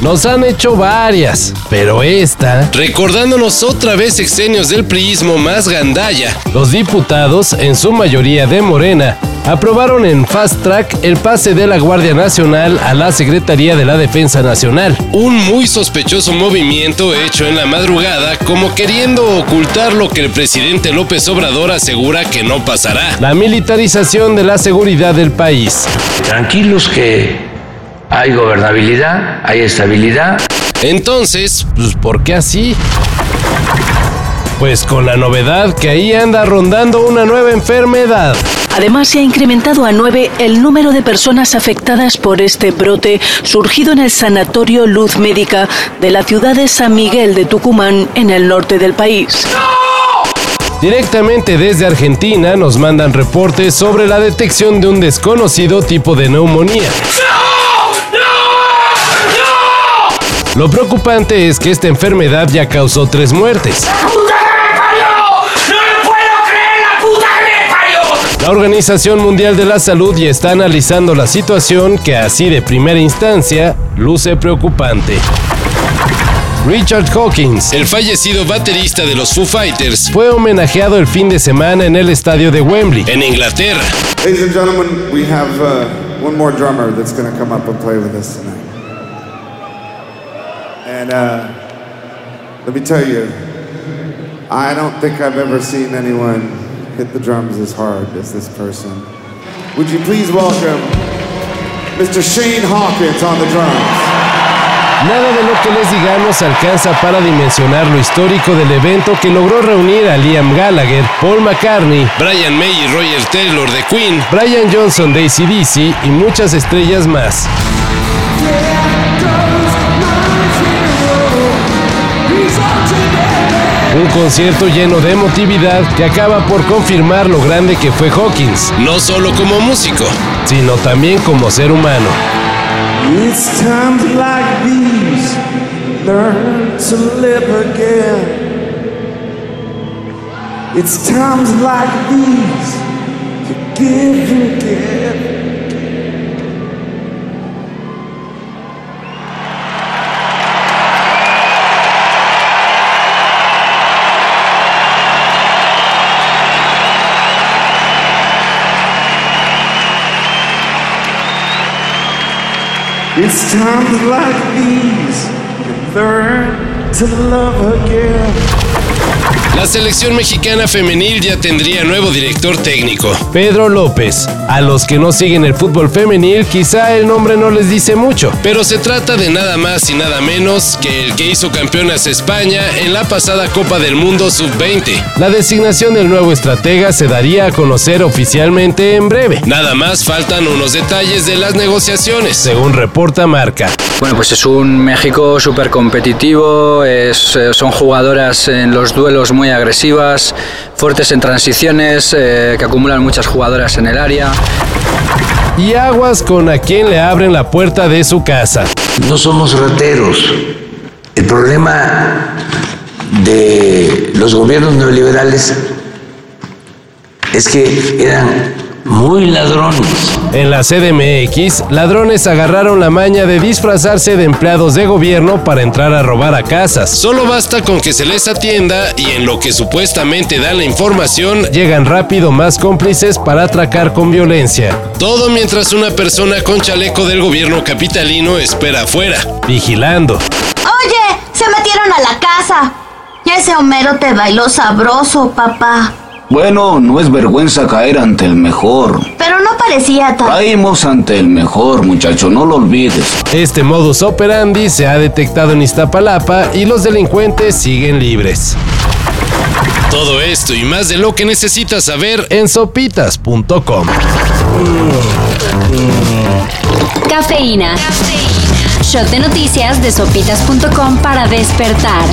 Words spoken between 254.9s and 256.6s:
detectado en Iztapalapa